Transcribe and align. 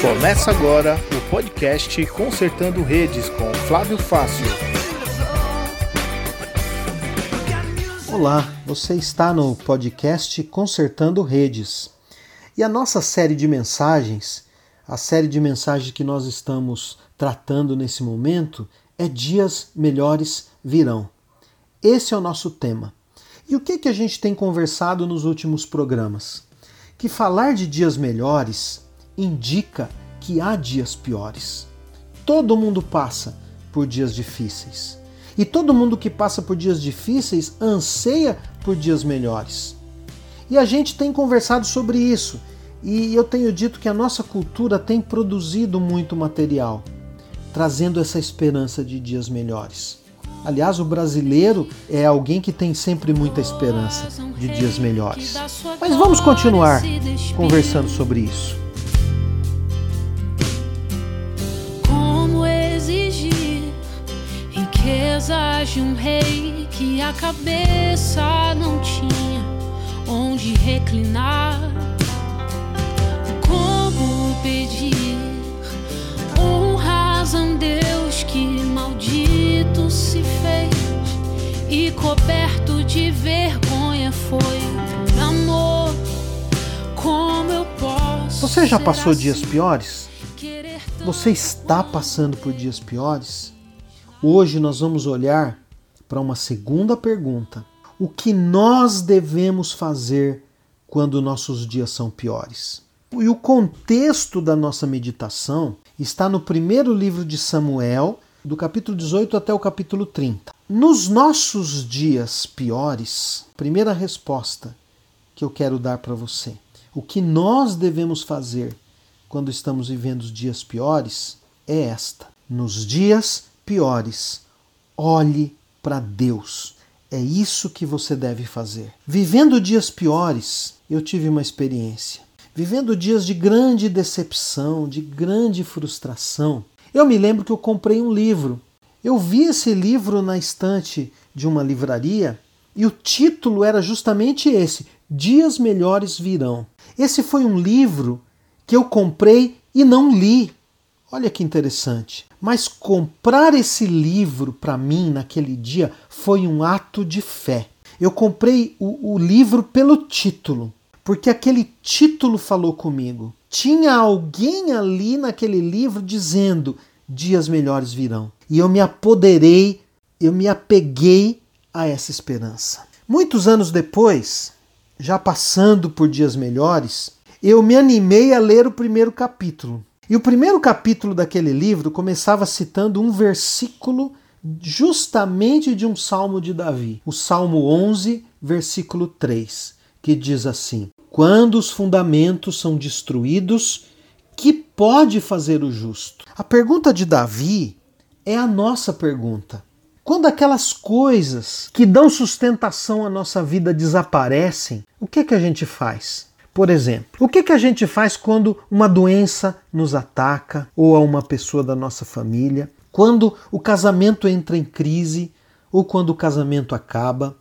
Começa 0.00 0.50
agora 0.50 0.96
o 1.14 1.30
podcast 1.30 2.06
Consertando 2.06 2.82
Redes 2.82 3.28
com 3.28 3.52
Flávio 3.66 3.98
Fácil. 3.98 4.46
Olá, 8.10 8.50
você 8.64 8.94
está 8.94 9.34
no 9.34 9.54
podcast 9.54 10.42
Consertando 10.44 11.20
Redes. 11.22 11.90
E 12.56 12.62
a 12.62 12.68
nossa 12.70 13.02
série 13.02 13.34
de 13.34 13.46
mensagens, 13.46 14.46
a 14.88 14.96
série 14.96 15.28
de 15.28 15.38
mensagens 15.38 15.90
que 15.90 16.02
nós 16.02 16.24
estamos 16.24 16.98
tratando 17.18 17.76
nesse 17.76 18.02
momento, 18.02 18.66
é 18.98 19.08
Dias 19.08 19.68
Melhores 19.76 20.48
Virão. 20.64 21.08
Esse 21.82 22.14
é 22.14 22.16
o 22.16 22.20
nosso 22.20 22.50
tema. 22.50 22.92
E 23.48 23.54
o 23.54 23.60
que, 23.60 23.78
que 23.78 23.88
a 23.88 23.92
gente 23.92 24.20
tem 24.20 24.34
conversado 24.34 25.06
nos 25.06 25.24
últimos 25.24 25.66
programas? 25.66 26.44
Que 26.96 27.08
falar 27.08 27.54
de 27.54 27.66
dias 27.66 27.96
melhores 27.96 28.82
indica 29.16 29.88
que 30.18 30.40
há 30.40 30.56
dias 30.56 30.96
piores. 30.96 31.66
Todo 32.24 32.56
mundo 32.56 32.82
passa 32.82 33.36
por 33.70 33.86
dias 33.86 34.14
difíceis. 34.14 34.98
E 35.36 35.44
todo 35.44 35.74
mundo 35.74 35.98
que 35.98 36.08
passa 36.08 36.40
por 36.40 36.56
dias 36.56 36.80
difíceis 36.80 37.54
anseia 37.60 38.38
por 38.64 38.74
dias 38.74 39.04
melhores. 39.04 39.76
E 40.48 40.56
a 40.56 40.64
gente 40.64 40.96
tem 40.96 41.12
conversado 41.12 41.66
sobre 41.66 41.98
isso. 41.98 42.40
E 42.82 43.14
eu 43.14 43.22
tenho 43.22 43.52
dito 43.52 43.78
que 43.78 43.88
a 43.88 43.94
nossa 43.94 44.22
cultura 44.22 44.78
tem 44.78 45.00
produzido 45.00 45.78
muito 45.78 46.16
material, 46.16 46.82
trazendo 47.56 47.98
essa 47.98 48.18
esperança 48.18 48.84
de 48.84 49.00
dias 49.00 49.30
melhores. 49.30 49.98
Aliás, 50.44 50.78
o 50.78 50.84
brasileiro 50.84 51.66
é 51.88 52.04
alguém 52.04 52.38
que 52.38 52.52
tem 52.52 52.74
sempre 52.74 53.14
muita 53.14 53.40
esperança 53.40 54.22
de 54.38 54.46
dias 54.48 54.78
melhores. 54.78 55.34
Mas 55.80 55.96
vamos 55.96 56.20
continuar 56.20 56.82
conversando 57.34 57.88
sobre 57.88 58.20
isso. 58.20 58.54
riquezas 64.50 65.70
de 65.70 65.80
um 65.80 65.94
rei 65.94 66.68
que 66.72 67.00
a 67.00 67.12
cabeça 67.14 68.54
não 68.54 68.78
tinha 68.80 69.42
onde 70.06 70.52
reclinar. 70.52 71.58
Como 73.48 74.36
pedir 74.42 75.15
honras 77.26 77.34
a 77.34 77.40
um 77.40 77.56
Deus 77.56 78.22
que 78.24 78.46
maldito 78.64 79.90
se 79.90 80.22
fez 80.22 81.68
e 81.68 81.90
coberto 81.92 82.84
de 82.84 83.10
vergonha 83.10 84.12
foi 84.12 84.60
amor. 85.20 85.94
Como 86.94 87.50
eu 87.50 87.66
posso? 87.78 88.46
Você 88.46 88.66
já 88.66 88.78
passou 88.78 89.14
dias 89.14 89.38
assim? 89.38 89.46
piores? 89.46 90.08
Você 91.04 91.30
está 91.30 91.82
passando 91.82 92.36
por 92.36 92.52
dias 92.52 92.78
piores? 92.78 93.52
Hoje 94.22 94.60
nós 94.60 94.80
vamos 94.80 95.06
olhar 95.06 95.58
para 96.08 96.20
uma 96.20 96.36
segunda 96.36 96.96
pergunta: 96.96 97.64
o 97.98 98.08
que 98.08 98.32
nós 98.32 99.02
devemos 99.02 99.72
fazer 99.72 100.44
quando 100.86 101.22
nossos 101.22 101.66
dias 101.66 101.90
são 101.90 102.10
piores? 102.10 102.82
E 103.12 103.28
o 103.28 103.34
contexto 103.34 104.40
da 104.40 104.54
nossa 104.54 104.86
meditação 104.86 105.76
está 105.98 106.28
no 106.28 106.40
primeiro 106.40 106.92
livro 106.92 107.24
de 107.24 107.38
Samuel, 107.38 108.20
do 108.44 108.56
capítulo 108.56 108.96
18 108.96 109.36
até 109.36 109.52
o 109.52 109.58
capítulo 109.58 110.06
30. 110.06 110.54
Nos 110.68 111.08
nossos 111.08 111.88
dias 111.88 112.46
piores, 112.46 113.46
primeira 113.56 113.92
resposta 113.92 114.76
que 115.34 115.44
eu 115.44 115.50
quero 115.50 115.78
dar 115.78 115.98
para 115.98 116.14
você: 116.14 116.56
o 116.94 117.02
que 117.02 117.20
nós 117.20 117.76
devemos 117.76 118.22
fazer 118.22 118.76
quando 119.28 119.50
estamos 119.50 119.88
vivendo 119.88 120.22
os 120.22 120.32
dias 120.32 120.62
piores 120.62 121.38
é 121.66 121.80
esta. 121.82 122.26
Nos 122.48 122.86
dias 122.86 123.44
piores. 123.64 124.42
Olhe 124.96 125.54
para 125.82 126.00
Deus. 126.00 126.76
É 127.10 127.20
isso 127.20 127.70
que 127.70 127.84
você 127.84 128.16
deve 128.16 128.44
fazer. 128.44 128.92
Vivendo 129.06 129.60
dias 129.60 129.90
piores, 129.90 130.74
eu 130.88 131.02
tive 131.02 131.28
uma 131.28 131.42
experiência. 131.42 132.25
Vivendo 132.56 132.96
dias 132.96 133.26
de 133.26 133.34
grande 133.34 133.86
decepção, 133.86 134.88
de 134.88 135.02
grande 135.02 135.62
frustração, 135.62 136.64
eu 136.94 137.04
me 137.04 137.18
lembro 137.18 137.44
que 137.44 137.52
eu 137.52 137.58
comprei 137.58 138.00
um 138.00 138.10
livro. 138.10 138.58
Eu 139.04 139.18
vi 139.18 139.42
esse 139.42 139.74
livro 139.74 140.22
na 140.22 140.38
estante 140.38 141.12
de 141.34 141.46
uma 141.46 141.62
livraria 141.62 142.40
e 142.74 142.86
o 142.86 142.90
título 142.90 143.62
era 143.62 143.82
justamente 143.82 144.48
esse: 144.48 144.86
Dias 145.10 145.58
Melhores 145.58 146.18
Virão. 146.18 146.66
Esse 146.98 147.22
foi 147.22 147.44
um 147.44 147.58
livro 147.58 148.22
que 148.66 148.74
eu 148.74 148.84
comprei 148.84 149.58
e 149.74 149.84
não 149.84 150.10
li. 150.10 150.50
Olha 151.12 151.28
que 151.28 151.44
interessante. 151.44 152.24
Mas 152.40 152.66
comprar 152.68 153.52
esse 153.52 153.84
livro 153.84 154.50
para 154.50 154.78
mim 154.78 155.10
naquele 155.10 155.54
dia 155.54 155.92
foi 156.08 156.46
um 156.46 156.62
ato 156.62 157.04
de 157.04 157.20
fé. 157.20 157.68
Eu 158.00 158.10
comprei 158.10 158.76
o, 158.78 159.12
o, 159.14 159.18
livro 159.18 159.62
pelo 159.62 159.96
título, 159.96 160.72
porque 161.06 161.30
aquele 161.30 161.72
título 161.80 162.36
falou 162.36 162.74
comigo. 162.74 163.32
Tinha 163.48 163.94
alguém 163.94 164.72
ali 164.72 165.16
naquele 165.16 165.60
livro 165.60 166.02
dizendo: 166.02 166.76
dias 167.08 167.48
melhores 167.48 167.92
virão. 167.92 168.32
E 168.50 168.58
eu 168.58 168.68
me 168.68 168.80
apoderei, 168.80 169.80
eu 170.20 170.32
me 170.32 170.48
apeguei 170.48 171.40
a 171.72 171.86
essa 171.86 172.10
esperança. 172.10 172.88
Muitos 173.06 173.46
anos 173.46 173.70
depois, 173.70 174.52
já 174.98 175.16
passando 175.16 175.88
por 175.88 176.08
dias 176.08 176.34
melhores, 176.34 177.12
eu 177.40 177.62
me 177.62 177.76
animei 177.76 178.34
a 178.34 178.40
ler 178.40 178.66
o 178.66 178.72
primeiro 178.72 179.12
capítulo. 179.12 179.84
E 180.10 180.16
o 180.16 180.20
primeiro 180.20 180.58
capítulo 180.58 181.14
daquele 181.14 181.52
livro 181.52 181.88
começava 181.88 182.44
citando 182.44 183.00
um 183.00 183.12
versículo 183.12 184.12
justamente 184.60 185.72
de 185.72 185.86
um 185.86 185.94
salmo 185.94 186.40
de 186.40 186.52
Davi, 186.52 187.00
o 187.06 187.12
Salmo 187.12 187.64
11, 187.66 188.24
versículo 188.42 189.06
3, 189.06 189.74
que 190.02 190.16
diz 190.16 190.46
assim: 190.46 190.90
Quando 191.16 191.54
os 191.54 191.70
fundamentos 191.70 192.60
são 192.60 192.76
destruídos, 192.76 193.86
que 194.36 194.52
pode 194.52 195.18
fazer 195.18 195.64
o 195.64 195.72
justo? 195.72 196.26
A 196.36 196.44
pergunta 196.44 196.92
de 196.92 197.06
Davi 197.06 197.78
é 198.26 198.36
a 198.36 198.46
nossa 198.46 198.92
pergunta. 198.92 199.64
Quando 200.04 200.26
aquelas 200.26 200.74
coisas 200.74 201.70
que 201.72 201.86
dão 201.86 202.10
sustentação 202.10 203.06
à 203.06 203.08
nossa 203.08 203.42
vida 203.42 203.72
desaparecem, 203.72 204.84
o 205.00 205.06
que, 205.06 205.24
que 205.24 205.34
a 205.34 205.40
gente 205.40 205.64
faz? 205.64 206.26
Por 206.52 206.68
exemplo, 206.68 207.08
o 207.18 207.30
que, 207.30 207.42
que 207.42 207.52
a 207.52 207.56
gente 207.56 207.86
faz 207.86 208.14
quando 208.14 208.58
uma 208.70 208.86
doença 208.86 209.56
nos 209.72 209.94
ataca 209.94 210.68
ou 210.76 210.94
a 210.94 211.00
uma 211.00 211.22
pessoa 211.22 211.64
da 211.64 211.74
nossa 211.74 212.04
família? 212.04 212.70
Quando 212.92 213.34
o 213.50 213.58
casamento 213.58 214.28
entra 214.28 214.54
em 214.54 214.64
crise 214.64 215.32
ou 215.72 215.82
quando 215.82 216.10
o 216.10 216.14
casamento 216.14 216.74
acaba? 216.74 217.38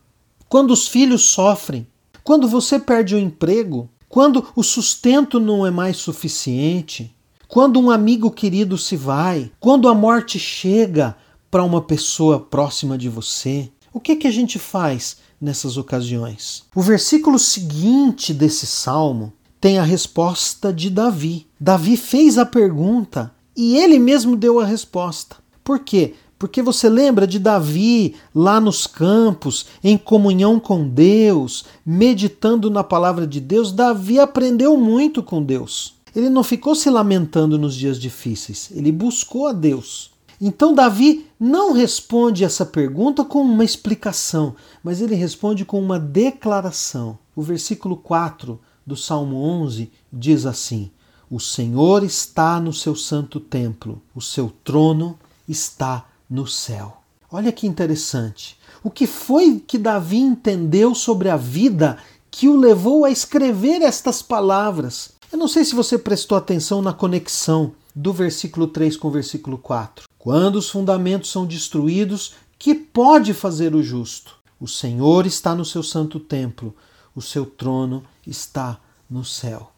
Quando 0.47 0.71
os 0.71 0.87
filhos 0.87 1.23
sofrem? 1.23 1.85
Quando 2.25 2.45
você 2.49 2.77
perde 2.77 3.15
o 3.15 3.19
emprego? 3.19 3.89
Quando 4.09 4.45
o 4.53 4.63
sustento 4.63 5.39
não 5.39 5.65
é 5.65 5.71
mais 5.71 5.95
suficiente? 5.95 7.15
Quando 7.47 7.79
um 7.79 7.89
amigo 7.89 8.29
querido 8.29 8.77
se 8.77 8.97
vai? 8.97 9.49
Quando 9.61 9.87
a 9.87 9.95
morte 9.95 10.37
chega 10.37 11.15
para 11.49 11.63
uma 11.63 11.81
pessoa 11.81 12.37
próxima 12.37 12.97
de 12.97 13.07
você? 13.07 13.71
O 13.93 13.99
que, 14.01 14.17
que 14.17 14.27
a 14.27 14.31
gente 14.31 14.59
faz 14.59 15.17
nessas 15.39 15.77
ocasiões. 15.77 16.63
O 16.75 16.81
versículo 16.81 17.37
seguinte 17.37 18.33
desse 18.33 18.65
salmo 18.65 19.31
tem 19.59 19.77
a 19.77 19.83
resposta 19.83 20.73
de 20.73 20.89
Davi. 20.89 21.47
Davi 21.59 21.97
fez 21.97 22.37
a 22.37 22.45
pergunta 22.45 23.33
e 23.55 23.77
ele 23.77 23.99
mesmo 23.99 24.35
deu 24.35 24.59
a 24.59 24.65
resposta. 24.65 25.37
Por 25.63 25.79
quê? 25.79 26.13
Porque 26.37 26.61
você 26.61 26.89
lembra 26.89 27.25
de 27.25 27.39
Davi 27.39 28.15
lá 28.33 28.59
nos 28.59 28.85
campos, 28.85 29.65
em 29.83 29.97
comunhão 29.97 30.59
com 30.59 30.87
Deus, 30.87 31.65
meditando 31.85 32.69
na 32.69 32.83
palavra 32.83 33.25
de 33.25 33.39
Deus. 33.39 33.71
Davi 33.71 34.19
aprendeu 34.19 34.75
muito 34.75 35.23
com 35.23 35.41
Deus. 35.41 35.95
Ele 36.15 36.29
não 36.29 36.43
ficou 36.43 36.75
se 36.75 36.89
lamentando 36.89 37.57
nos 37.57 37.75
dias 37.75 37.99
difíceis, 37.99 38.69
ele 38.71 38.91
buscou 38.91 39.47
a 39.47 39.51
Deus. 39.51 40.11
Então, 40.39 40.73
Davi 40.73 41.27
não 41.39 41.71
responde 41.71 42.43
essa 42.43 42.65
pergunta 42.65 43.23
com 43.23 43.41
uma 43.41 43.63
explicação, 43.63 44.55
mas 44.83 45.01
ele 45.01 45.15
responde 45.15 45.63
com 45.63 45.79
uma 45.79 45.97
declaração. 45.97 47.17
O 47.35 47.41
versículo 47.41 47.95
4 47.97 48.59
do 48.85 48.95
Salmo 48.95 49.37
11 49.37 49.91
diz 50.11 50.45
assim: 50.45 50.91
O 51.29 51.39
Senhor 51.39 52.03
está 52.03 52.59
no 52.59 52.73
seu 52.73 52.95
santo 52.95 53.39
templo, 53.39 54.01
o 54.13 54.21
seu 54.21 54.51
trono 54.63 55.17
está 55.47 56.05
no 56.29 56.47
céu. 56.47 56.97
Olha 57.31 57.51
que 57.51 57.67
interessante. 57.67 58.57
O 58.83 58.89
que 58.89 59.07
foi 59.07 59.59
que 59.59 59.77
Davi 59.77 60.17
entendeu 60.17 60.93
sobre 60.93 61.29
a 61.29 61.37
vida 61.37 61.97
que 62.29 62.47
o 62.47 62.55
levou 62.55 63.05
a 63.05 63.11
escrever 63.11 63.81
estas 63.81 64.21
palavras? 64.21 65.11
Eu 65.31 65.37
não 65.37 65.47
sei 65.47 65.65
se 65.65 65.75
você 65.75 65.97
prestou 65.97 66.37
atenção 66.37 66.81
na 66.81 66.93
conexão 66.93 67.73
do 67.95 68.13
versículo 68.13 68.67
3 68.67 68.97
com 68.97 69.07
o 69.07 69.11
versículo 69.11 69.57
4. 69.57 70.05
Quando 70.17 70.55
os 70.55 70.69
fundamentos 70.69 71.31
são 71.31 71.45
destruídos, 71.45 72.33
que 72.57 72.75
pode 72.75 73.33
fazer 73.33 73.75
o 73.75 73.83
justo? 73.83 74.35
O 74.59 74.67
Senhor 74.67 75.25
está 75.25 75.53
no 75.53 75.65
seu 75.65 75.83
santo 75.83 76.19
templo, 76.19 76.75
o 77.15 77.21
seu 77.21 77.45
trono 77.45 78.03
está 78.25 78.79
no 79.09 79.23
céu. 79.23 79.71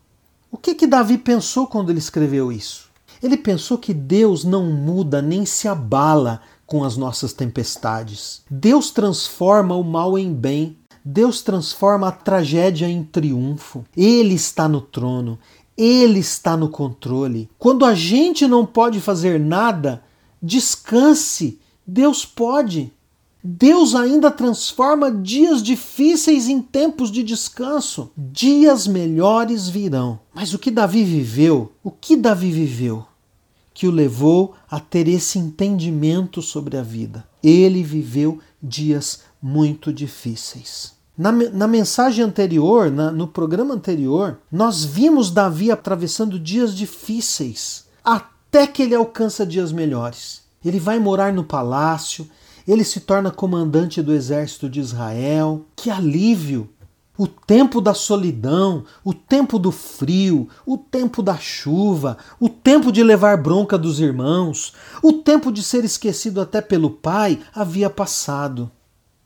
O 0.51 0.57
que 0.57 0.75
que 0.75 0.87
Davi 0.87 1.17
pensou 1.17 1.67
quando 1.67 1.89
ele 1.89 1.99
escreveu 1.99 2.51
isso? 2.51 2.86
Ele 3.21 3.37
pensou 3.37 3.77
que 3.77 3.93
Deus 3.93 4.43
não 4.43 4.65
muda 4.65 5.21
nem 5.21 5.45
se 5.45 5.67
abala 5.67 6.41
com 6.65 6.83
as 6.83 6.97
nossas 6.97 7.33
tempestades. 7.33 8.43
Deus 8.49 8.91
transforma 8.91 9.75
o 9.75 9.83
mal 9.83 10.17
em 10.17 10.33
bem. 10.33 10.77
Deus 11.03 11.41
transforma 11.41 12.09
a 12.09 12.11
tragédia 12.11 12.87
em 12.87 13.03
triunfo. 13.03 13.85
Ele 13.95 14.35
está 14.35 14.67
no 14.67 14.81
trono. 14.81 15.39
Ele 15.77 16.19
está 16.19 16.57
no 16.57 16.69
controle. 16.69 17.49
Quando 17.57 17.85
a 17.85 17.93
gente 17.93 18.45
não 18.47 18.65
pode 18.65 18.99
fazer 18.99 19.39
nada, 19.39 20.03
descanse. 20.41 21.59
Deus 21.85 22.25
pode. 22.25 22.91
Deus 23.43 23.95
ainda 23.95 24.31
transforma 24.31 25.11
dias 25.11 25.61
difíceis 25.61 26.47
em 26.47 26.61
tempos 26.61 27.11
de 27.11 27.23
descanso. 27.23 28.11
Dias 28.17 28.87
melhores 28.87 29.69
virão. 29.69 30.19
Mas 30.33 30.53
o 30.53 30.59
que 30.59 30.71
Davi 30.71 31.03
viveu? 31.03 31.71
O 31.83 31.91
que 31.91 32.17
Davi 32.17 32.51
viveu? 32.51 33.05
Que 33.73 33.87
o 33.87 33.91
levou 33.91 34.55
a 34.69 34.79
ter 34.79 35.07
esse 35.07 35.37
entendimento 35.37 36.41
sobre 36.41 36.77
a 36.77 36.81
vida. 36.81 37.25
Ele 37.43 37.83
viveu 37.83 38.39
dias 38.61 39.21
muito 39.41 39.93
difíceis. 39.93 40.97
Na, 41.17 41.31
na 41.31 41.67
mensagem 41.67 42.23
anterior, 42.23 42.91
na, 42.91 43.11
no 43.11 43.27
programa 43.27 43.73
anterior, 43.73 44.39
nós 44.51 44.83
vimos 44.83 45.31
Davi 45.31 45.71
atravessando 45.71 46.39
dias 46.39 46.75
difíceis 46.75 47.85
até 48.03 48.67
que 48.67 48.83
ele 48.83 48.95
alcança 48.95 49.45
dias 49.45 49.71
melhores. 49.71 50.43
Ele 50.63 50.79
vai 50.79 50.99
morar 50.99 51.33
no 51.33 51.43
palácio, 51.43 52.29
ele 52.67 52.83
se 52.83 52.99
torna 52.99 53.31
comandante 53.31 54.01
do 54.01 54.13
exército 54.13 54.69
de 54.69 54.81
Israel. 54.81 55.65
Que 55.75 55.89
alívio! 55.89 56.69
O 57.17 57.25
tempo 57.25 57.81
da 57.81 57.95
solidão, 57.95 58.83
o 59.03 59.11
tempo 59.11 59.57
do 59.57 59.71
frio, 59.71 60.47
o 60.67 60.77
tempo 60.77 61.23
da 61.23 61.35
chuva, 61.35 62.15
o 62.39 62.47
tempo 62.47 62.91
de 62.91 63.01
levar 63.01 63.41
bronca 63.41 63.75
dos 63.75 63.99
irmãos, 63.99 64.73
o 65.01 65.13
tempo 65.13 65.51
de 65.51 65.63
ser 65.63 65.83
esquecido 65.83 66.39
até 66.39 66.61
pelo 66.61 66.91
pai 66.91 67.39
havia 67.55 67.89
passado. 67.89 68.69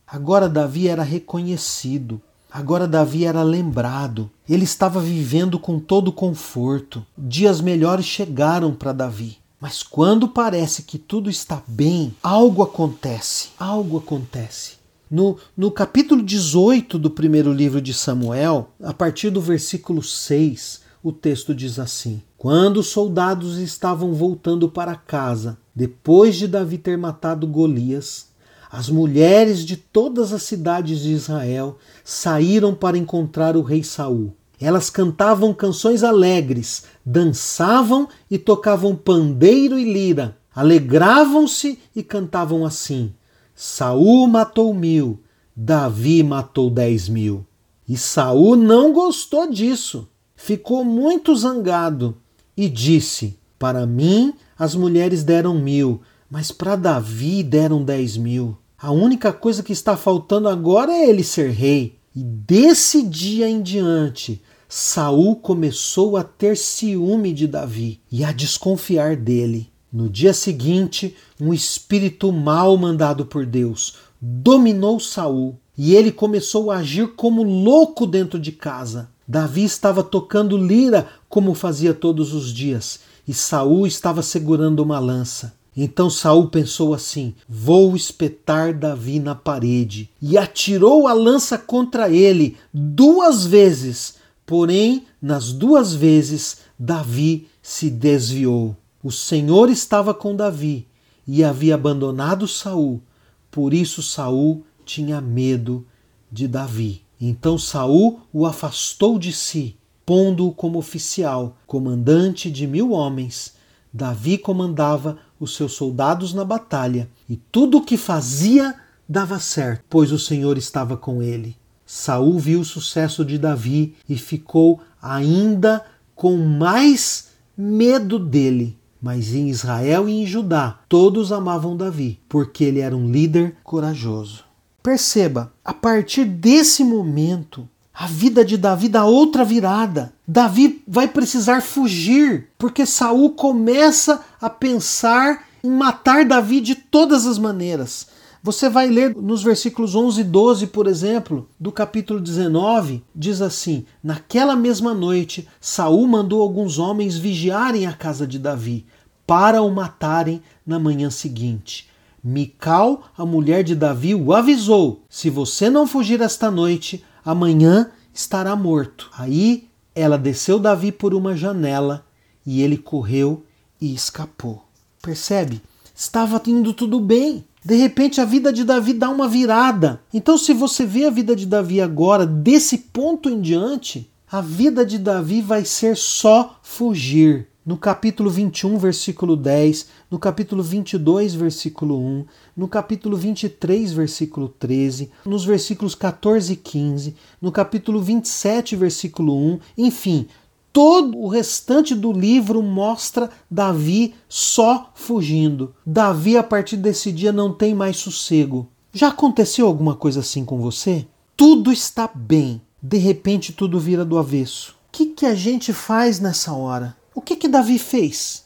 Agora 0.08 0.48
Davi 0.48 0.88
era 0.88 1.04
reconhecido, 1.04 2.22
agora 2.50 2.88
Davi 2.88 3.26
era 3.26 3.44
lembrado. 3.44 4.32
Ele 4.48 4.64
estava 4.64 5.02
vivendo 5.02 5.60
com 5.60 5.78
todo 5.78 6.14
conforto. 6.14 7.06
Dias 7.18 7.60
melhores 7.60 8.06
chegaram 8.06 8.74
para 8.74 8.94
Davi. 8.94 9.41
Mas 9.62 9.84
quando 9.84 10.28
parece 10.28 10.82
que 10.82 10.98
tudo 10.98 11.30
está 11.30 11.62
bem, 11.68 12.16
algo 12.24 12.64
acontece. 12.64 13.50
Algo 13.60 14.00
acontece. 14.00 14.78
No, 15.08 15.38
no 15.56 15.70
capítulo 15.70 16.24
18 16.24 16.98
do 16.98 17.12
primeiro 17.12 17.54
livro 17.54 17.80
de 17.80 17.94
Samuel, 17.94 18.72
a 18.82 18.92
partir 18.92 19.30
do 19.30 19.40
versículo 19.40 20.02
6, 20.02 20.82
o 21.04 21.12
texto 21.12 21.54
diz 21.54 21.78
assim: 21.78 22.24
Quando 22.40 22.78
os 22.78 22.88
soldados 22.88 23.60
estavam 23.60 24.16
voltando 24.16 24.68
para 24.68 24.96
casa, 24.96 25.60
depois 25.76 26.38
de 26.38 26.48
Davi 26.48 26.80
ter 26.80 26.98
matado 26.98 27.46
Golias, 27.46 28.30
as 28.72 28.90
mulheres 28.90 29.64
de 29.64 29.78
todas 29.78 30.34
as 30.34 30.42
cidades 30.42 31.02
de 31.02 31.12
Israel 31.12 31.78
saíram 32.04 32.74
para 32.74 32.98
encontrar 32.98 33.56
o 33.56 33.62
rei 33.62 33.84
Saul. 33.84 34.34
Elas 34.62 34.92
cantavam 34.92 35.56
canções 35.56 36.04
alegres, 36.04 36.84
dançavam 37.04 38.08
e 38.30 38.38
tocavam 38.38 38.96
pandeiro 38.96 39.80
e 39.80 39.92
lira. 39.92 40.38
Alegravam-se 40.54 41.80
e 41.96 42.04
cantavam 42.04 42.64
assim: 42.64 43.12
Saul 43.56 44.28
matou 44.28 44.72
mil, 44.72 45.20
Davi 45.56 46.22
matou 46.22 46.70
dez 46.70 47.10
mil. 47.10 47.44
E 47.90 47.98
Saul 47.98 48.56
não 48.56 48.94
gostou 48.94 49.50
disso. 49.50 50.08
Ficou 50.36 50.86
muito 50.86 51.36
zangado 51.36 52.16
e 52.56 52.70
disse: 52.70 53.40
Para 53.58 53.88
mim 53.88 54.34
as 54.60 54.76
mulheres 54.76 55.24
deram 55.24 55.56
mil, 55.56 56.02
mas 56.30 56.52
para 56.52 56.76
Davi 56.76 57.42
deram 57.42 57.84
dez 57.84 58.16
mil. 58.16 58.56
A 58.78 58.92
única 58.92 59.34
coisa 59.34 59.64
que 59.64 59.74
está 59.74 59.98
faltando 59.98 60.48
agora 60.48 60.92
é 60.92 61.10
ele 61.10 61.24
ser 61.24 61.50
rei. 61.50 62.00
E 62.16 62.24
desse 62.24 63.04
dia 63.04 63.50
em 63.50 63.62
diante, 63.62 64.42
Saul 64.74 65.36
começou 65.36 66.16
a 66.16 66.24
ter 66.24 66.56
ciúme 66.56 67.34
de 67.34 67.46
Davi 67.46 68.00
e 68.10 68.24
a 68.24 68.32
desconfiar 68.32 69.18
dele. 69.18 69.70
No 69.92 70.10
dia 70.10 70.34
seguinte, 70.34 71.14
um 71.38 71.54
espírito 71.54 72.32
mal 72.32 72.78
mandado 72.78 73.26
por 73.26 73.46
Deus 73.46 73.96
dominou 74.22 74.98
Saul 74.98 75.58
e 75.78 75.94
ele 75.94 76.10
começou 76.10 76.72
a 76.72 76.78
agir 76.78 77.16
como 77.18 77.44
louco 77.44 78.08
dentro 78.08 78.40
de 78.40 78.54
casa. 78.54 79.10
Davi 79.28 79.66
estava 79.66 80.02
tocando 80.02 80.58
lira 80.58 81.06
como 81.28 81.54
fazia 81.54 81.94
todos 81.94 82.34
os 82.34 82.54
dias, 82.54 83.02
e 83.28 83.34
Saul 83.34 83.86
estava 83.86 84.22
segurando 84.22 84.80
uma 84.80 85.00
lança. 85.00 85.54
Então 85.76 86.10
Saul 86.10 86.48
pensou 86.48 86.94
assim: 86.94 87.36
Vou 87.48 87.94
espetar 87.94 88.74
Davi 88.74 89.20
na 89.20 89.36
parede. 89.36 90.10
E 90.22 90.38
atirou 90.38 91.08
a 91.08 91.14
lança 91.14 91.58
contra 91.58 92.10
ele 92.10 92.56
duas 92.74 93.46
vezes, 93.46 94.21
Porém, 94.52 95.06
nas 95.22 95.54
duas 95.54 95.94
vezes, 95.94 96.58
Davi 96.78 97.48
se 97.62 97.90
desviou. 97.90 98.76
O 99.02 99.10
Senhor 99.10 99.70
estava 99.70 100.14
com 100.14 100.36
Davi 100.36 100.86
e 101.26 101.42
havia 101.42 101.76
abandonado 101.76 102.46
Saul. 102.50 103.02
Por 103.50 103.74
isso 103.74 104.04
Saul 104.04 104.66
tinha 104.84 105.22
medo 105.22 105.88
de 106.30 106.50
Davi. 106.50 107.02
Então 107.22 107.58
Saul 107.58 108.20
o 108.34 108.46
afastou 108.46 109.18
de 109.18 109.32
si, 109.32 109.78
pondo-o 110.06 110.52
como 110.52 110.78
oficial, 110.78 111.56
comandante 111.66 112.52
de 112.52 112.68
mil 112.68 112.92
homens. 112.92 113.54
Davi 113.94 114.38
comandava 114.38 115.18
os 115.40 115.56
seus 115.56 115.72
soldados 115.72 116.34
na 116.34 116.44
batalha, 116.44 117.10
e 117.30 117.38
tudo 117.38 117.78
o 117.78 117.86
que 117.86 117.96
fazia 117.96 118.76
dava 119.08 119.40
certo, 119.40 119.86
pois 119.90 120.12
o 120.12 120.20
Senhor 120.20 120.58
estava 120.58 120.98
com 120.98 121.24
ele. 121.24 121.56
Saul 121.94 122.40
viu 122.40 122.62
o 122.62 122.66
sucesso 122.66 123.26
de 123.26 123.38
Davi 123.38 123.96
e 124.08 124.16
ficou 124.18 124.80
ainda 125.02 125.84
com 126.16 126.38
mais 126.38 127.32
medo 127.58 128.18
dele. 128.18 128.80
Mas 129.02 129.36
em 129.36 129.50
Israel 129.50 130.08
e 130.08 130.22
em 130.22 130.26
Judá 130.26 130.80
todos 130.88 131.34
amavam 131.34 131.76
Davi, 131.76 132.18
porque 132.30 132.64
ele 132.64 132.80
era 132.80 132.96
um 132.96 133.12
líder 133.12 133.58
corajoso. 133.62 134.46
Perceba, 134.82 135.52
a 135.66 135.74
partir 135.74 136.24
desse 136.24 136.82
momento, 136.82 137.68
a 137.94 138.08
vida 138.08 138.46
de 138.46 138.56
Davi 138.56 138.88
dá 138.88 139.04
outra 139.04 139.44
virada. 139.44 140.14
Davi 140.26 140.82
vai 140.88 141.10
precisar 141.10 141.62
fugir, 141.62 142.48
porque 142.58 142.86
Saul 142.86 143.32
começa 143.32 144.22
a 144.40 144.50
pensar 144.50 145.44
em 145.62 145.70
matar 145.70 146.24
Davi 146.24 146.62
de 146.62 146.74
todas 146.74 147.26
as 147.26 147.38
maneiras. 147.38 148.08
Você 148.44 148.68
vai 148.70 148.90
ler 148.90 149.16
nos 149.16 149.44
versículos 149.44 149.94
11 149.94 150.22
e 150.22 150.24
12, 150.24 150.68
por 150.68 150.88
exemplo, 150.88 151.48
do 151.60 151.72
capítulo 151.72 152.20
19, 152.20 153.04
diz 153.14 153.40
assim: 153.40 153.86
Naquela 154.04 154.56
mesma 154.56 154.96
noite, 154.96 155.48
Saul 155.60 156.08
mandou 156.08 156.42
alguns 156.42 156.80
homens 156.80 157.16
vigiarem 157.16 157.86
a 157.86 157.94
casa 157.94 158.26
de 158.26 158.40
Davi, 158.40 158.88
para 159.28 159.62
o 159.62 159.70
matarem 159.70 160.42
na 160.66 160.80
manhã 160.80 161.12
seguinte. 161.12 161.88
Mical, 162.24 163.04
a 163.16 163.24
mulher 163.28 163.64
de 163.64 163.76
Davi, 163.76 164.16
o 164.16 164.34
avisou: 164.34 165.04
Se 165.08 165.30
você 165.30 165.70
não 165.70 165.86
fugir 165.86 166.20
esta 166.20 166.50
noite, 166.50 167.06
amanhã 167.24 167.92
estará 168.12 168.56
morto. 168.56 169.12
Aí 169.16 169.68
ela 169.94 170.18
desceu 170.18 170.58
Davi 170.58 170.92
por 170.92 171.14
uma 171.14 171.38
janela 171.38 172.04
e 172.44 172.64
ele 172.64 172.78
correu 172.80 173.46
e 173.80 173.94
escapou. 173.94 174.66
Percebe? 175.00 175.62
Estava 175.94 176.42
indo 176.48 176.74
tudo 176.74 177.00
bem. 177.00 177.46
De 177.64 177.76
repente 177.76 178.20
a 178.20 178.26
vida 178.26 178.52
de 178.52 178.64
Davi 178.64 178.92
dá 178.92 179.10
uma 179.10 179.28
virada. 179.28 180.02
Então, 180.12 180.36
se 180.36 180.52
você 180.52 180.84
vê 180.84 181.06
a 181.06 181.12
vida 181.12 181.36
de 181.36 181.46
Davi 181.46 181.80
agora, 181.80 182.26
desse 182.26 182.78
ponto 182.78 183.30
em 183.30 183.40
diante, 183.40 184.10
a 184.32 184.42
vida 184.42 184.84
de 184.84 184.98
Davi 184.98 185.42
vai 185.42 185.64
ser 185.64 185.96
só 185.96 186.58
fugir. 186.64 187.48
No 187.64 187.78
capítulo 187.78 188.32
21, 188.32 188.80
versículo 188.80 189.36
10, 189.36 189.88
no 190.10 190.18
capítulo 190.18 190.64
22, 190.64 191.36
versículo 191.36 192.00
1, 192.00 192.26
no 192.58 192.68
capítulo 192.68 193.16
23, 193.16 193.94
versículo 193.94 194.50
13, 194.50 195.12
nos 195.24 195.46
versículos 195.46 195.94
14 195.94 196.54
e 196.54 196.56
15, 196.56 197.16
no 197.40 197.52
capítulo 197.52 198.02
27, 198.02 198.76
versículo 198.76 199.38
1, 199.38 199.60
enfim, 199.78 200.28
Todo 200.74 201.18
o 201.18 201.28
restante 201.28 201.94
do 201.94 202.12
livro 202.12 202.64
mostra 202.64 203.30
Davi 203.50 204.16
só 204.30 204.92
fugindo. 204.96 205.76
Davi, 205.86 206.38
a 206.38 206.44
partir 206.44 206.78
desse 206.78 207.12
dia, 207.12 207.32
não 207.32 207.54
tem 207.54 207.76
mais 207.76 207.98
sossego. 207.98 208.70
Já 208.94 209.10
aconteceu 209.10 209.68
alguma 209.68 209.96
coisa 209.96 210.22
assim 210.22 210.46
com 210.46 210.60
você? 210.62 211.06
Tudo 211.36 211.72
está 211.72 212.10
bem, 212.14 212.62
de 212.82 212.98
repente 212.98 213.52
tudo 213.52 213.80
vira 213.80 214.06
do 214.06 214.18
avesso. 214.18 214.76
O 214.88 214.92
que, 214.92 215.08
que 215.08 215.26
a 215.26 215.36
gente 215.36 215.74
faz 215.74 216.20
nessa 216.20 216.54
hora? 216.54 216.96
O 217.16 217.22
que, 217.22 217.36
que 217.36 217.48
Davi 217.48 217.78
fez? 217.80 218.46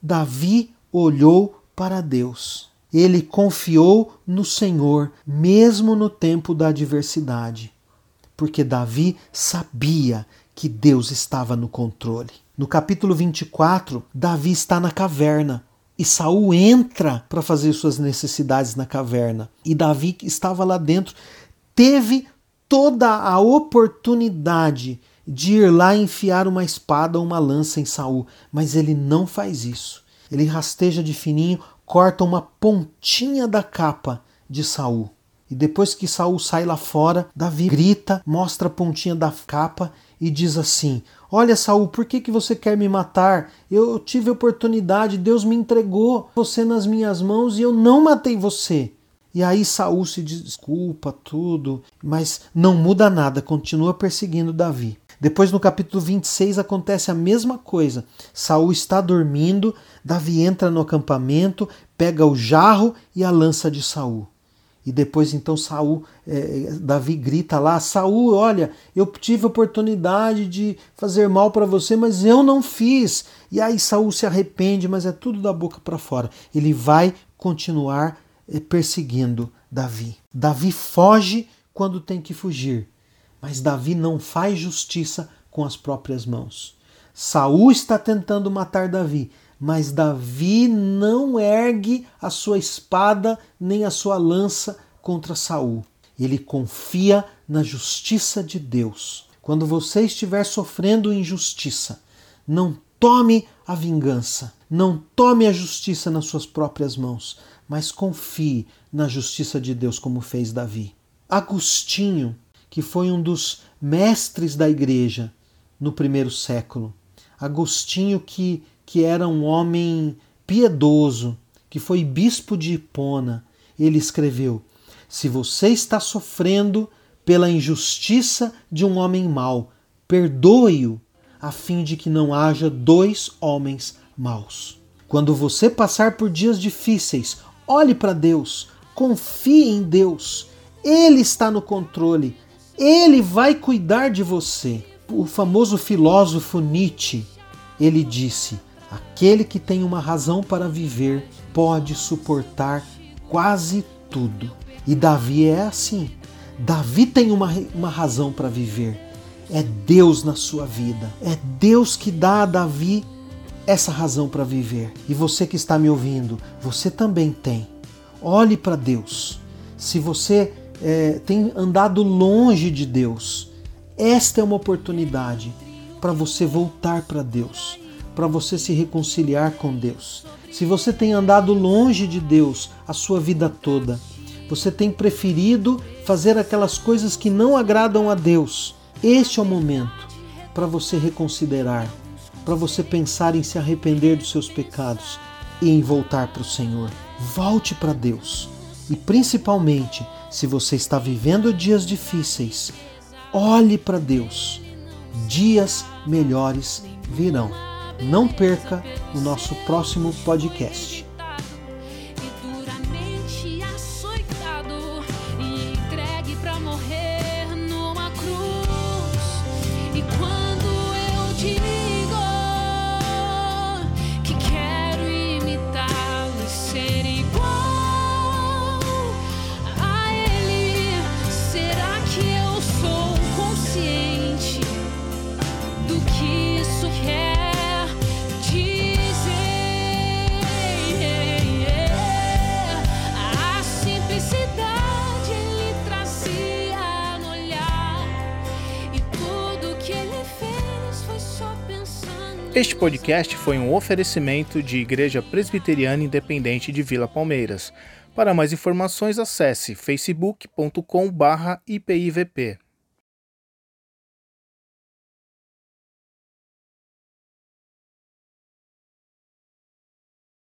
Davi 0.00 0.74
olhou 0.92 1.62
para 1.76 2.00
Deus. 2.00 2.70
Ele 2.92 3.22
confiou 3.22 4.14
no 4.26 4.44
Senhor, 4.44 5.12
mesmo 5.26 5.96
no 5.96 6.10
tempo 6.10 6.54
da 6.54 6.68
adversidade, 6.68 7.72
porque 8.36 8.62
Davi 8.62 9.16
sabia 9.32 10.26
que 10.54 10.68
Deus 10.68 11.10
estava 11.10 11.56
no 11.56 11.68
controle. 11.68 12.30
No 12.56 12.66
capítulo 12.66 13.14
24, 13.14 14.04
Davi 14.14 14.52
está 14.52 14.78
na 14.78 14.90
caverna 14.90 15.64
e 15.98 16.04
Saul 16.04 16.52
entra 16.52 17.24
para 17.28 17.42
fazer 17.42 17.72
suas 17.72 17.98
necessidades 17.98 18.74
na 18.74 18.86
caverna. 18.86 19.48
E 19.64 19.74
Davi 19.74 20.12
que 20.12 20.26
estava 20.26 20.64
lá 20.64 20.78
dentro 20.78 21.14
teve 21.74 22.26
toda 22.68 23.08
a 23.08 23.38
oportunidade 23.38 25.00
de 25.26 25.54
ir 25.54 25.70
lá 25.70 25.94
enfiar 25.94 26.48
uma 26.48 26.64
espada 26.64 27.18
ou 27.18 27.24
uma 27.24 27.38
lança 27.38 27.80
em 27.80 27.84
Saul, 27.84 28.26
mas 28.50 28.74
ele 28.74 28.94
não 28.94 29.26
faz 29.26 29.64
isso. 29.64 30.02
Ele 30.30 30.44
rasteja 30.46 31.02
de 31.02 31.14
fininho, 31.14 31.60
corta 31.84 32.24
uma 32.24 32.42
pontinha 32.42 33.46
da 33.46 33.62
capa 33.62 34.22
de 34.48 34.64
Saul. 34.64 35.10
E 35.50 35.54
depois 35.54 35.94
que 35.94 36.08
Saul 36.08 36.38
sai 36.38 36.64
lá 36.64 36.78
fora, 36.78 37.28
Davi 37.36 37.68
grita, 37.68 38.22
mostra 38.24 38.68
a 38.68 38.70
pontinha 38.70 39.14
da 39.14 39.30
capa 39.46 39.92
e 40.22 40.30
diz 40.30 40.56
assim: 40.56 41.02
Olha, 41.28 41.56
Saul, 41.56 41.88
por 41.88 42.04
que, 42.04 42.20
que 42.20 42.30
você 42.30 42.54
quer 42.54 42.76
me 42.76 42.88
matar? 42.88 43.50
Eu 43.68 43.98
tive 43.98 44.30
oportunidade, 44.30 45.18
Deus 45.18 45.44
me 45.44 45.56
entregou 45.56 46.30
você 46.32 46.64
nas 46.64 46.86
minhas 46.86 47.20
mãos 47.20 47.58
e 47.58 47.62
eu 47.62 47.72
não 47.72 48.04
matei 48.04 48.36
você. 48.36 48.92
E 49.34 49.42
aí 49.42 49.64
Saul 49.64 50.06
se 50.06 50.22
desculpa 50.22 51.10
tudo, 51.24 51.82
mas 52.00 52.42
não 52.54 52.76
muda 52.76 53.10
nada, 53.10 53.42
continua 53.42 53.92
perseguindo 53.92 54.52
Davi. 54.52 54.96
Depois 55.20 55.50
no 55.50 55.58
capítulo 55.58 56.00
26 56.00 56.56
acontece 56.56 57.10
a 57.10 57.14
mesma 57.14 57.58
coisa. 57.58 58.04
Saul 58.32 58.70
está 58.70 59.00
dormindo, 59.00 59.74
Davi 60.04 60.42
entra 60.42 60.70
no 60.70 60.80
acampamento, 60.80 61.68
pega 61.98 62.24
o 62.24 62.36
jarro 62.36 62.94
e 63.16 63.24
a 63.24 63.30
lança 63.30 63.68
de 63.68 63.82
Saul. 63.82 64.28
E 64.84 64.90
depois 64.90 65.32
então 65.32 65.56
Saul, 65.56 66.04
é, 66.26 66.72
Davi 66.80 67.14
grita 67.14 67.58
lá: 67.58 67.78
Saul, 67.78 68.34
olha, 68.34 68.72
eu 68.94 69.06
tive 69.06 69.46
oportunidade 69.46 70.46
de 70.48 70.76
fazer 70.96 71.28
mal 71.28 71.50
para 71.50 71.64
você, 71.64 71.94
mas 71.94 72.24
eu 72.24 72.42
não 72.42 72.62
fiz. 72.62 73.24
E 73.50 73.60
aí 73.60 73.78
Saul 73.78 74.10
se 74.10 74.26
arrepende, 74.26 74.88
mas 74.88 75.06
é 75.06 75.12
tudo 75.12 75.40
da 75.40 75.52
boca 75.52 75.80
para 75.82 75.98
fora. 75.98 76.30
Ele 76.54 76.72
vai 76.72 77.14
continuar 77.36 78.18
é, 78.48 78.58
perseguindo 78.58 79.52
Davi. 79.70 80.16
Davi 80.34 80.72
foge 80.72 81.48
quando 81.72 82.00
tem 82.00 82.20
que 82.20 82.34
fugir, 82.34 82.88
mas 83.40 83.60
Davi 83.60 83.94
não 83.94 84.18
faz 84.18 84.58
justiça 84.58 85.28
com 85.50 85.64
as 85.64 85.76
próprias 85.76 86.26
mãos. 86.26 86.76
Saul 87.14 87.70
está 87.70 87.98
tentando 87.98 88.50
matar 88.50 88.88
Davi, 88.88 89.30
mas 89.62 89.92
Davi 89.92 90.66
não 90.66 91.38
ergue 91.38 92.04
a 92.20 92.30
sua 92.30 92.58
espada 92.58 93.38
nem 93.60 93.84
a 93.84 93.92
sua 93.92 94.16
lança 94.16 94.76
contra 95.00 95.36
Saul. 95.36 95.84
Ele 96.18 96.36
confia 96.36 97.24
na 97.48 97.62
justiça 97.62 98.42
de 98.42 98.58
Deus. 98.58 99.28
Quando 99.40 99.64
você 99.64 100.02
estiver 100.02 100.42
sofrendo 100.42 101.12
injustiça, 101.12 102.02
não 102.44 102.76
tome 102.98 103.46
a 103.64 103.76
vingança, 103.76 104.52
não 104.68 105.00
tome 105.14 105.46
a 105.46 105.52
justiça 105.52 106.10
nas 106.10 106.24
suas 106.24 106.44
próprias 106.44 106.96
mãos, 106.96 107.38
mas 107.68 107.92
confie 107.92 108.66
na 108.92 109.06
justiça 109.06 109.60
de 109.60 109.76
Deus, 109.76 109.96
como 109.96 110.20
fez 110.20 110.52
Davi. 110.52 110.92
Agostinho, 111.28 112.34
que 112.68 112.82
foi 112.82 113.12
um 113.12 113.22
dos 113.22 113.62
mestres 113.80 114.56
da 114.56 114.68
igreja 114.68 115.32
no 115.78 115.92
primeiro 115.92 116.32
século, 116.32 116.92
Agostinho 117.38 118.18
que 118.20 118.64
que 118.92 119.04
era 119.04 119.26
um 119.26 119.42
homem 119.42 120.18
piedoso, 120.46 121.38
que 121.70 121.78
foi 121.78 122.04
bispo 122.04 122.58
de 122.58 122.74
Hipona, 122.74 123.42
ele 123.80 123.96
escreveu: 123.96 124.60
Se 125.08 125.30
você 125.30 125.68
está 125.68 125.98
sofrendo 125.98 126.90
pela 127.24 127.48
injustiça 127.48 128.52
de 128.70 128.84
um 128.84 128.98
homem 128.98 129.26
mau, 129.26 129.72
perdoe-o, 130.06 131.00
a 131.40 131.50
fim 131.50 131.82
de 131.82 131.96
que 131.96 132.10
não 132.10 132.34
haja 132.34 132.68
dois 132.68 133.30
homens 133.40 133.96
maus. 134.14 134.78
Quando 135.08 135.34
você 135.34 135.70
passar 135.70 136.18
por 136.18 136.28
dias 136.28 136.60
difíceis, 136.60 137.38
olhe 137.66 137.94
para 137.94 138.12
Deus, 138.12 138.68
confie 138.94 139.70
em 139.70 139.82
Deus. 139.82 140.48
Ele 140.84 141.22
está 141.22 141.50
no 141.50 141.62
controle, 141.62 142.36
ele 142.76 143.22
vai 143.22 143.54
cuidar 143.54 144.10
de 144.10 144.22
você. 144.22 144.84
O 145.08 145.24
famoso 145.24 145.78
filósofo 145.78 146.60
Nietzsche, 146.60 147.24
ele 147.80 148.04
disse: 148.04 148.60
Aquele 148.92 149.42
que 149.42 149.58
tem 149.58 149.82
uma 149.82 150.00
razão 150.00 150.42
para 150.42 150.68
viver 150.68 151.26
pode 151.54 151.94
suportar 151.94 152.84
quase 153.26 153.82
tudo. 154.10 154.50
E 154.86 154.94
Davi 154.94 155.46
é 155.46 155.62
assim. 155.62 156.10
Davi 156.58 157.06
tem 157.06 157.30
uma, 157.30 157.50
uma 157.74 157.88
razão 157.88 158.30
para 158.30 158.50
viver. 158.50 159.00
É 159.50 159.62
Deus 159.62 160.22
na 160.22 160.34
sua 160.34 160.66
vida. 160.66 161.10
É 161.22 161.38
Deus 161.58 161.96
que 161.96 162.10
dá 162.10 162.42
a 162.42 162.46
Davi 162.46 163.02
essa 163.66 163.90
razão 163.90 164.28
para 164.28 164.44
viver. 164.44 164.92
E 165.08 165.14
você 165.14 165.46
que 165.46 165.56
está 165.56 165.78
me 165.78 165.88
ouvindo, 165.88 166.38
você 166.60 166.90
também 166.90 167.32
tem. 167.32 167.66
Olhe 168.20 168.58
para 168.58 168.76
Deus. 168.76 169.40
Se 169.78 169.98
você 169.98 170.52
é, 170.82 171.18
tem 171.24 171.50
andado 171.56 172.02
longe 172.02 172.70
de 172.70 172.84
Deus, 172.84 173.50
esta 173.96 174.42
é 174.42 174.44
uma 174.44 174.56
oportunidade 174.56 175.50
para 175.98 176.12
você 176.12 176.44
voltar 176.44 177.02
para 177.02 177.22
Deus 177.22 177.80
para 178.14 178.26
você 178.26 178.58
se 178.58 178.72
reconciliar 178.72 179.52
com 179.52 179.74
Deus. 179.74 180.24
Se 180.50 180.64
você 180.64 180.92
tem 180.92 181.12
andado 181.12 181.52
longe 181.52 182.06
de 182.06 182.20
Deus 182.20 182.70
a 182.86 182.92
sua 182.92 183.18
vida 183.18 183.48
toda, 183.48 183.98
você 184.48 184.70
tem 184.70 184.90
preferido 184.90 185.80
fazer 186.04 186.36
aquelas 186.36 186.76
coisas 186.76 187.16
que 187.16 187.30
não 187.30 187.56
agradam 187.56 188.10
a 188.10 188.14
Deus, 188.14 188.74
este 189.02 189.40
é 189.40 189.42
o 189.42 189.46
momento 189.46 190.06
para 190.54 190.66
você 190.66 190.96
reconsiderar, 190.96 191.88
para 192.44 192.54
você 192.54 192.82
pensar 192.82 193.34
em 193.34 193.42
se 193.42 193.58
arrepender 193.58 194.16
dos 194.16 194.30
seus 194.30 194.48
pecados 194.48 195.18
e 195.60 195.70
em 195.70 195.80
voltar 195.80 196.28
para 196.28 196.42
o 196.42 196.44
Senhor. 196.44 196.90
Volte 197.34 197.74
para 197.74 197.92
Deus. 197.92 198.48
E 198.90 198.94
principalmente, 198.94 200.06
se 200.30 200.46
você 200.46 200.76
está 200.76 200.98
vivendo 200.98 201.52
dias 201.52 201.86
difíceis, 201.86 202.72
olhe 203.32 203.78
para 203.78 203.98
Deus. 203.98 204.60
Dias 205.26 205.84
melhores 206.06 206.84
virão. 207.08 207.71
Não 208.02 208.26
perca 208.26 208.82
o 209.14 209.20
nosso 209.20 209.54
próximo 209.64 210.12
podcast. 210.24 211.06
Este 252.54 252.76
podcast 252.76 253.34
foi 253.34 253.58
um 253.58 253.74
oferecimento 253.74 254.62
de 254.62 254.76
Igreja 254.76 255.22
Presbiteriana 255.22 256.04
Independente 256.04 256.70
de 256.70 256.82
Vila 256.82 257.08
Palmeiras. 257.08 257.72
Para 258.14 258.34
mais 258.34 258.52
informações, 258.52 259.18
acesse 259.18 259.74
facebook.com/ipivp. 259.74 262.58